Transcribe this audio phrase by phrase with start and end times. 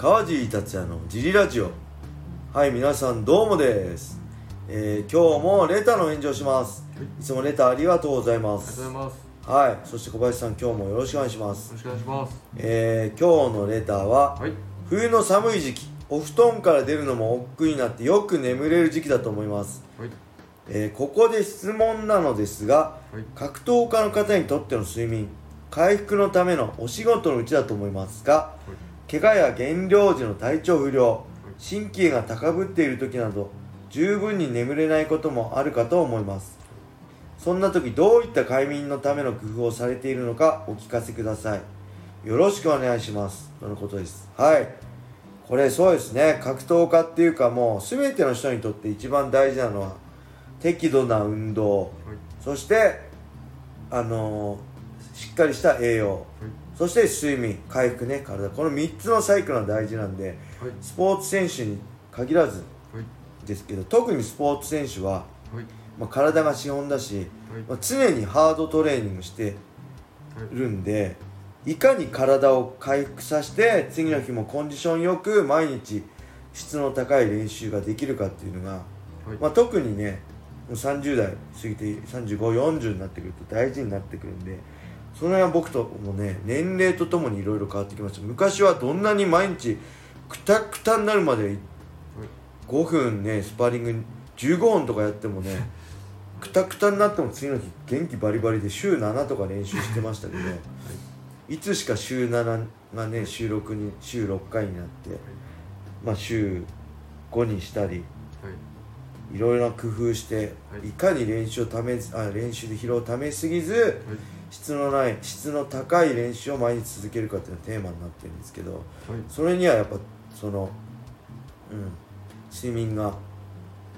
[0.00, 1.72] 川尻達也のジリラジオ
[2.54, 4.18] はい皆さんどうもです、
[4.66, 6.86] えー今日もレターの返事をします
[7.20, 9.28] いつもレターありがとうございまありがとうすございます。
[9.46, 12.40] はいそして小林さん今日もよろしくお願いしますよろしくお願いします。
[12.56, 14.52] えー今日のレターは、はい。
[14.88, 20.10] 冬の寒い時期お布団から出るのも億劫になってよく眠れる時期だと思います、はい。
[20.70, 23.24] えーここで質問なのですがはい。
[23.34, 25.28] 格闘家の方にとっての睡眠
[25.70, 28.54] 回復のためのお仕事のうちだと思いますが
[29.10, 31.26] 怪我や減量時の体調不良
[31.58, 33.50] 神経が高ぶっている時など
[33.88, 36.56] 十分に眠れないこともあるかと思います。
[37.36, 42.28] そんな時どういった快眠のための工夫をされているのかお聞かせください。
[42.28, 43.50] よろしくお願いします。
[43.58, 44.30] とのことです。
[44.36, 44.68] はい。
[45.48, 46.38] これそうですね。
[46.40, 49.96] 格闘家っていうかもう全ての人にとって一番大事なのは
[50.60, 51.80] 適度な運動。
[51.80, 51.90] はい。
[52.40, 53.00] そして
[53.90, 54.70] あのー
[55.20, 56.24] しっかりした栄養
[56.80, 60.70] そして睡眠回復ね体この3つのサイクルが大事なんではい。
[60.80, 61.76] スポーツ選手に
[62.10, 62.64] 限らず
[62.94, 63.46] はい。
[63.46, 65.64] ですけど特にスポーツ選手は、はい。
[65.98, 67.26] まあ、体が資本だし、はい。
[67.68, 69.56] まあ、常にハードトレーニングして
[70.52, 71.16] るんで
[71.66, 76.02] いかに体を回復させて次の日もコンディションよく毎日
[76.54, 79.36] 質の高い練習ができるかっていうのが、はい。
[79.38, 80.22] まあ、特にね
[80.66, 81.26] もう30代
[81.60, 84.58] 過ぎて3540になってくると大事になってくるんで
[85.14, 88.22] その辺は僕ともね年齢とともにいろいろ変わってきました。
[88.22, 89.76] 昔はどんなに毎日
[90.28, 91.56] くたくたになるまで
[92.68, 94.04] 5分ねスパーリング
[94.36, 95.68] 15本とかやってもね
[96.40, 100.42] くたくたになっても次の日元気バリバリで週7とか練習してましたけど、
[101.48, 105.10] いつしか週7がね週6に週6回になって、
[106.02, 106.62] まあ週
[107.30, 108.04] 5にしたり
[108.42, 108.48] は
[109.32, 109.36] い。
[109.36, 110.42] いろいろな工夫して、は
[110.82, 110.88] い。
[110.88, 114.00] い、かに練習をためずあ練習で疲労をためすぎず
[114.50, 118.82] 質のない質の高い練習を毎日続けるかっていうのがテーマになってるんですけどはい。
[119.28, 119.96] それにはやっぱ
[120.34, 120.68] その
[121.70, 121.92] うん
[122.52, 123.04] 睡眠が、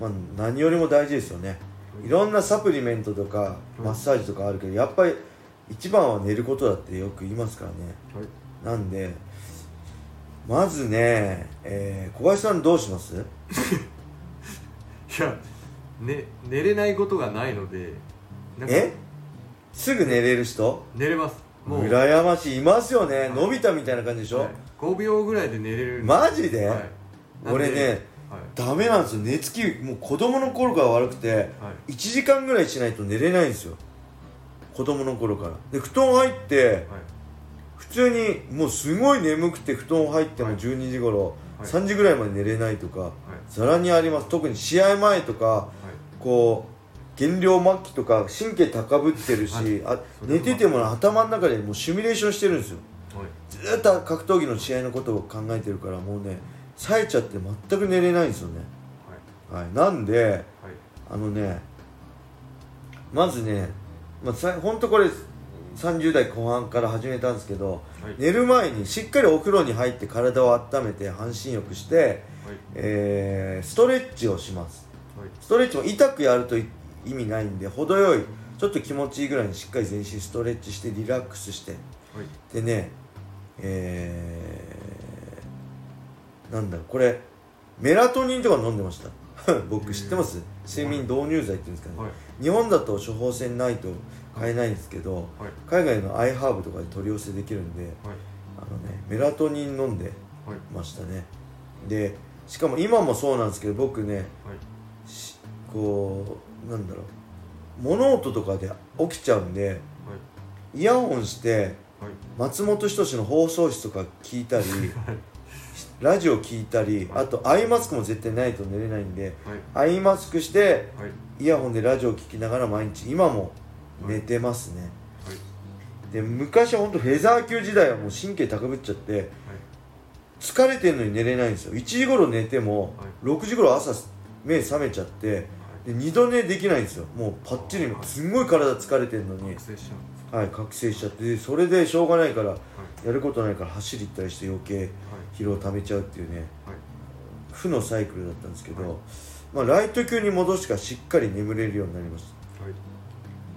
[0.00, 1.58] まあ、何よりも大事ですよね
[2.04, 5.14] いろんなサプリメントとかいマッサージとかあるけどやっぱり
[5.70, 7.76] 一番は寝ることだってよく言いますからね
[8.14, 8.26] はい。
[8.64, 9.10] なんで
[10.46, 13.14] まずね、えー小林さんどうします？
[15.18, 15.34] いや、
[16.00, 17.94] ね、寝れないことがないので。
[18.66, 18.92] え？
[19.72, 20.84] すぐ寝れる人？
[20.94, 21.36] 寝れます。
[21.66, 21.84] もう。
[21.84, 26.02] 羨ましいいますよねのび太みたいな感じでしょ、はい5秒ぐらいで寝れる。
[26.04, 26.82] マジで、はい。
[27.46, 28.40] 俺ねはい。
[28.56, 31.42] ダメなんですよ寝つきもう子供の頃から悪くては
[31.88, 31.92] い。
[31.92, 33.76] 1時間ぐらいしないと寝れないんですよ
[34.74, 36.84] 子供の頃からで布団入ってはい。
[37.76, 41.32] 普通にもうすごい眠くて布団入ってもはい12時頃、はい
[41.62, 43.12] 3時ぐらいまで寝れないとかはい。
[43.48, 45.68] ざらにあります特に試合前とかはい。
[46.18, 46.72] こう
[47.16, 52.78] 減量末期とか神経高ぶってるし、はいあ寝てても頭の中でもうシミュレーションしてるんですよ
[53.14, 53.26] はい。
[53.50, 56.38] ずーっと格闘技の試合のことを考えてるからもうね
[56.76, 58.60] 冴えちゃって全く寝れないんですよね、
[59.50, 60.42] はい、なんではい。
[61.10, 61.60] あのね
[63.12, 63.68] まずね、
[64.24, 65.08] まあ、さほんとこれ
[65.76, 68.14] 30代後半から始めたんですけどはい。
[68.18, 72.18] 寝る前にしっかりお風呂に入って体を温めて半身浴して、はい。
[72.74, 75.28] えーストレッチをしますはい。
[75.40, 76.64] ストレッチも痛くやるとい
[77.04, 78.24] 意味ないんで程よい
[78.58, 81.76] ちょっと気持ちいいぐらいにしっかり全身ストレッチしてリラックスしては
[82.22, 82.54] い。
[82.54, 82.90] でね
[83.58, 87.20] えー、なんだろうこれ
[87.80, 89.08] メラトニンとか飲んでました
[89.68, 90.40] 僕知ってます？
[90.68, 92.42] 睡眠導入剤っていうんですかね、はい。
[92.42, 93.88] 日本だと処方箋ないと
[94.38, 95.24] 買えないんですけどはい。
[95.66, 97.92] 海外のアイハーブとかで取り寄せできるんではい。
[98.58, 100.04] あのねメラトニン飲んで
[100.46, 100.56] はい。
[100.72, 101.24] ましたね
[101.88, 102.14] で
[102.46, 104.24] しかも今もそうなんですけど僕ね
[105.72, 107.04] こうなんだろう
[107.82, 109.74] 物音とかで起きちゃうんでは
[110.74, 110.80] い。
[110.80, 112.10] イヤホンしてはい。
[112.38, 115.16] 松本人志の放送室とか聞いたりはい。
[116.00, 119.34] ラジオ聞いたりはいあとアイマスクも絶対ないと寝れないんで
[119.74, 119.88] はい。
[119.90, 121.44] アイマスクしてはい。
[121.44, 123.52] イヤホンでラジオ聞きながら毎日今も
[124.06, 124.82] 寝てますね、
[125.26, 126.12] はい。
[126.12, 129.30] で昔は本当フェザー級時代はもう神経高ぶっちゃって
[130.40, 133.92] 疲れてんのに寝れないんですよ1時頃寝てもは6時頃朝
[134.44, 135.46] 目覚めちゃって
[135.86, 142.58] で二度寝できないんですよもうパッチリすんごい体疲れてんのに覚醒しちゃうんですはい覚醒しちゃってでそれでしょうがないからはい。
[143.06, 144.88] やることないから走り行ったりして余計はい。
[145.34, 146.46] 疲労をためちゃうっていうねはい。
[147.52, 148.92] 負のサイクルだったんですけど、はい
[149.54, 152.24] まあ、ライト級に戻してからしっかり眠れるようになりまし
[152.62, 152.72] はい。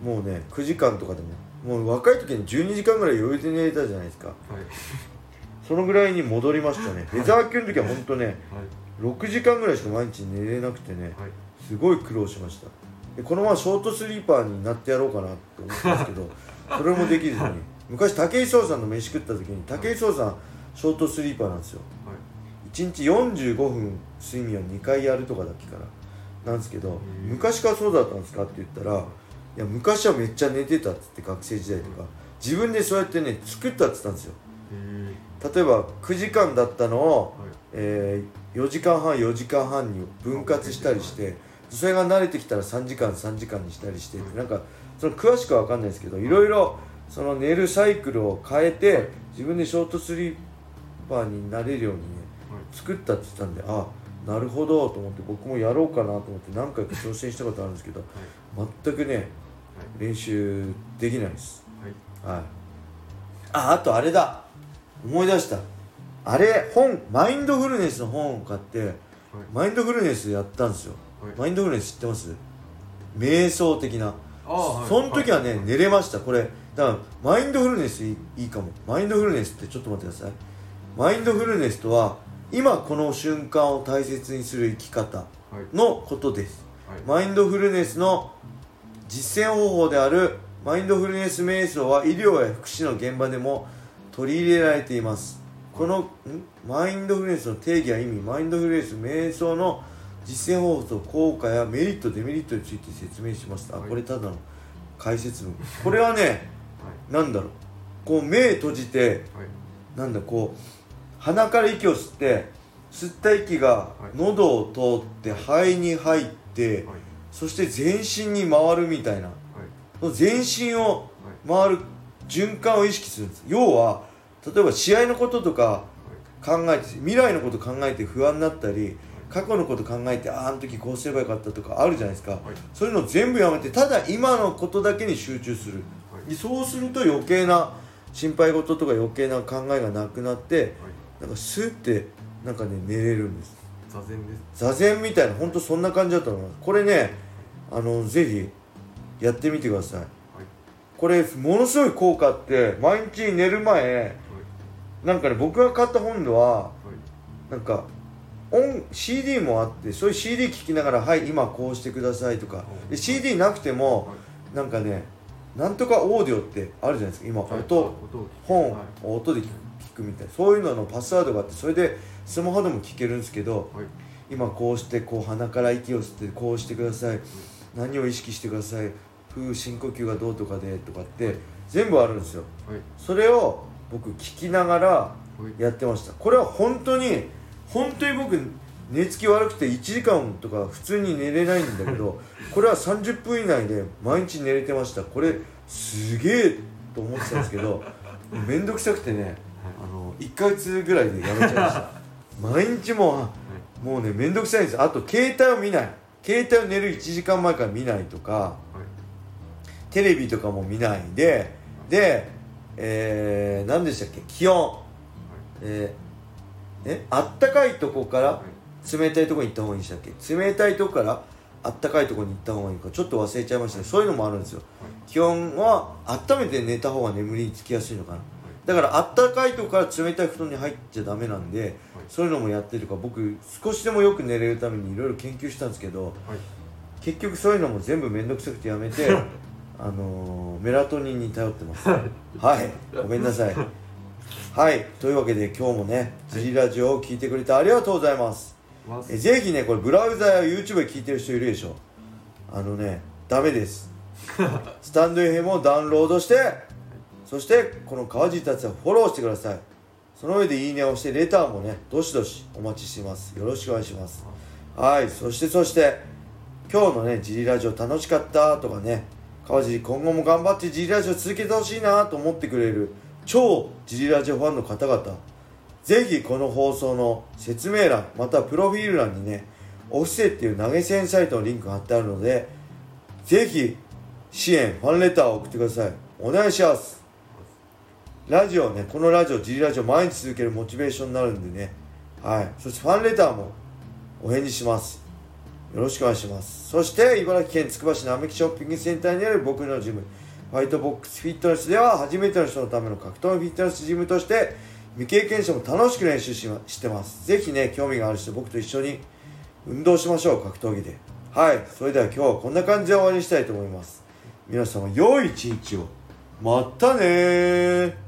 [0.03, 4.35] たもうね9時間とかでももう若い時に12時間ぐらい余裕で寝れたじゃないですかはい。
[5.67, 8.35] そのぐらいに戻りましたねフェザー級の時は本当ねはい。
[9.01, 11.13] 6時間ぐらいしか毎日寝れなくてねはい。
[11.67, 12.67] すごい苦労しました。
[13.15, 16.29] でこのままショートスリーパーになってやろうかなって思ったんですけど
[16.77, 17.39] それもできずに。
[17.87, 20.35] 昔武井壮さんの飯食った時に武井壮さん
[20.73, 21.81] ショートスリーパーなんですよ。
[22.73, 26.93] 1日45分睡眠を2回やるとかだっけからなんですけどー
[27.27, 29.59] 昔からそうだったんですかって言ったらい。
[29.59, 32.03] や昔はめっちゃ寝てたっつって学生時代とか
[32.43, 34.33] 自分でそうやってね作ったっつったんですよ。
[34.73, 35.13] へ
[35.55, 37.51] 例えば9時間だったのを、ーはい。
[37.73, 41.35] えー4時間半4時間半に分割したりして
[41.69, 44.61] それが慣れてきたら3時間3時間にしたりしてなんか
[44.99, 46.77] その詳しくは分かんないですけどいろいろ
[47.09, 50.35] その寝るサイクルを変えて自分でショートスリー
[51.09, 52.05] パーになれるようにね
[52.51, 52.75] はい。
[52.75, 53.85] 作ったって言ってたんであ
[54.25, 58.03] なるほどと思って僕もやろうかなと思って何回か挑戦したことあるんですけど
[58.83, 59.27] 全くね
[59.99, 60.65] 練習
[60.97, 61.65] できないです。
[62.23, 62.35] はい。
[62.35, 62.43] はい。
[63.51, 64.43] ああとあれだ。
[65.05, 65.59] 思い出した。
[66.23, 68.93] あれ本マインドフルネスの本を買ってはい。
[69.53, 70.93] マインドフルネスやったんですよ。
[70.93, 71.04] はい
[71.37, 72.35] マインドフルネス知ってます？
[73.17, 74.13] 瞑想的な。
[74.45, 75.59] その時はね、い。
[75.65, 76.19] 寝れました。
[76.19, 78.69] これだからマインドフルネスいいかも。
[78.85, 80.31] マインドフルネスってちょっと待ってください。
[80.95, 82.17] マインドフルネスとは
[82.51, 85.25] 今この瞬間を大切にする生き方は
[85.73, 85.75] い。
[85.75, 86.63] のことです。
[86.87, 86.99] はい。
[87.07, 88.31] マインドフルネスの
[89.07, 93.67] 実践方法であるマインドフルネス瞑想は医療や福祉の現場でも
[94.11, 95.41] 取り入れられています。
[95.73, 96.09] このん？
[96.67, 99.83] マインドフルネスの定義や意味マインドフルネス瞑想の
[100.25, 103.89] 実践方法と効果やメリットデメリットについて説明しますあはい。
[103.89, 104.35] これただの
[104.97, 105.55] 解説文。
[105.83, 106.33] これはねは
[107.09, 107.13] い。
[107.13, 107.49] なんだろう。
[108.03, 109.19] こう目閉じてはい。
[109.99, 110.61] なんだこう
[111.19, 112.49] 鼻から息を吸って
[112.91, 114.17] 吸った息がはい。
[114.17, 116.25] 喉を通って肺に入っ
[116.55, 116.95] てはい。
[117.31, 119.27] そして全身に回るみたいな。
[119.27, 119.35] はい。
[119.99, 121.09] その全身を
[121.47, 121.79] 回る
[122.27, 123.43] 循環を意識するんです。
[123.47, 124.03] 要は
[124.45, 125.83] 例えば試合のこととか
[126.43, 128.97] 考えて未来のこと考えて不安になったり
[129.35, 132.31] 過去のこと考えてあああの時こうすればよかったとかあるじゃないですか。
[132.31, 132.41] はい。
[132.73, 135.83] そういうのを全部やめてただ今のことだけに集中する。
[136.09, 136.29] はい。
[136.29, 137.73] でそうすると余計な
[138.13, 140.71] 心配事とか余計な考えがなくなってはい。
[141.19, 142.07] なんかスッて
[142.45, 143.57] なんかね寝れるんです。
[143.89, 144.63] 座禅です。
[144.63, 146.55] 座禅みたいな本当そんな感じだと思います。
[146.61, 147.13] これね
[147.69, 148.49] あのぜひ
[149.19, 149.99] やってみてください。
[149.99, 150.07] はい。
[150.97, 154.15] これものすごい効果あって毎日寝る前
[155.03, 156.71] なんかね僕が買った本ではは
[157.49, 157.51] い。
[157.51, 157.83] なんか
[158.51, 162.63] 音 CD もあってそういう CD 聴きながら「はい今こうしてください」とか。
[162.89, 164.13] で CD なくてもは
[164.53, 165.03] いなんかね
[165.55, 167.27] なんとかオーディオってあるじゃないですか。
[167.27, 167.59] 今はい。
[167.59, 167.93] 音
[168.43, 168.81] 本はい。
[169.03, 169.49] を音で聞く
[169.79, 173.85] 聞くみたいそういうののパスワードがあってそれでスマホでも聞けるんですけどはい。
[174.29, 177.19] 今こうしてこう鼻から息を吸ってこうしてください。
[177.75, 178.91] 何を意識してください。
[179.33, 181.35] 風深呼吸がどうとかでとかって
[181.67, 182.43] 全部あるんですよ。
[182.67, 182.79] はい。
[182.97, 185.15] それを僕聞きながらは
[185.59, 185.61] い。
[185.61, 186.13] やってました。
[186.13, 187.25] これは本当に
[187.69, 188.39] 本当に僕
[188.91, 192.21] 寝つき悪くて1時間とか普通に寝れないんだけど
[192.53, 195.01] これは30分以内で毎日寝れてました。
[195.03, 195.35] これ
[195.67, 196.59] すげえ
[196.93, 197.83] と思ってたんですけど
[198.47, 199.35] 面倒くさくてね
[199.83, 201.89] あの1ヶ月ぐらいでやめちゃいました。
[202.41, 203.29] 毎日も
[203.83, 204.81] うもうね面倒くさいんです。
[204.81, 205.89] あと携帯を見ない。
[206.23, 208.55] 携帯を寝る1時間前から見ないとかは
[209.89, 209.93] い。
[209.93, 211.51] テレビとかも見ないで
[211.89, 212.27] で、
[212.77, 214.21] えー、何でしたっけ？
[214.27, 214.79] 気温。
[215.61, 216.04] えー、
[216.85, 220.35] えあったかいとこからはい冷たいとこに行った方がいいんでしたっけ？
[220.35, 221.19] 冷たいとこから
[221.63, 222.89] あったかいとこに行った方がいいか。
[222.91, 223.83] ちょっと忘れちゃいましたね。
[223.83, 224.61] そういうのもあるんですよ。
[225.07, 228.19] 気温は温めて寝た方が眠りにつきやすいのかな。
[228.65, 231.75] だからあったかいとこから冷たい布団に入っちゃダメなんで
[232.07, 236.13] そういうのもやってるから僕少しでもよく寝れるためにいろいろ研究したんですけどはい。
[237.01, 239.09] 結局そういうのも全部面倒くさくてやめて
[239.79, 241.89] あのーメラトニンに頼ってます。
[241.89, 241.99] は
[242.61, 242.71] い。
[242.95, 243.55] ごめんなさい
[244.55, 244.85] はい。
[245.01, 248.55] というわけで今日もね「ジリラジオ」を聞いてくれてありがとうございます。
[249.09, 251.75] えぜひねこれブラウザや YouTube で聞いてる人いるでしょ。
[252.49, 253.91] あのねダメです。
[254.81, 256.35] スタンド FM をダウンロードして
[257.25, 259.59] そしてこの川尻達也をフォローしてください。
[260.15, 263.37] その上でいいねを押してレターもねどしどしお待ちしてます。
[263.37, 264.25] よろしくお願いします。
[264.77, 265.09] はい。
[265.09, 265.99] そしてそして
[266.71, 269.03] 今日のねジリラジオ楽しかったとかね
[269.45, 272.91] 川尻今後も頑張ってジリラジオ続けてほしいなと思ってくれる
[273.25, 275.17] 超ジリラジオファンの方々
[275.83, 279.45] ぜひこの放送の説明欄またプロフィール欄にね
[279.89, 282.47] オフセっていう投げ銭サイトのリンク貼ってあるので
[283.25, 283.77] ぜひ
[284.31, 285.93] 支援ファンレターを送ってください。
[286.19, 287.03] お願いします。
[288.27, 291.71] ラジオねこのラジオ G ラジオ毎日続けるモチベーションになるんでね。
[292.21, 292.51] はい。
[292.57, 293.51] そしてファンレターも
[294.21, 295.01] お返事します。
[295.73, 296.69] よろしくお願いします。
[296.69, 300.03] そして茨城県つくば市並木ショッピングセンターにある僕のジム。
[300.55, 304.55] ファイトボックスフィットネスでは初めての人のための格闘技フィットネスジムとして
[304.97, 307.27] 未経験者も楽しく練習ししてます。
[307.27, 308.99] ぜひね興味がある人僕と一緒に
[309.67, 310.97] 運動しましょう格闘技で。
[311.33, 311.61] はい。
[311.77, 314.01] それでは今日はこんな感じで終わりにしたいと思います。
[314.47, 315.89] 皆様良い一日を。
[316.41, 318.04] またね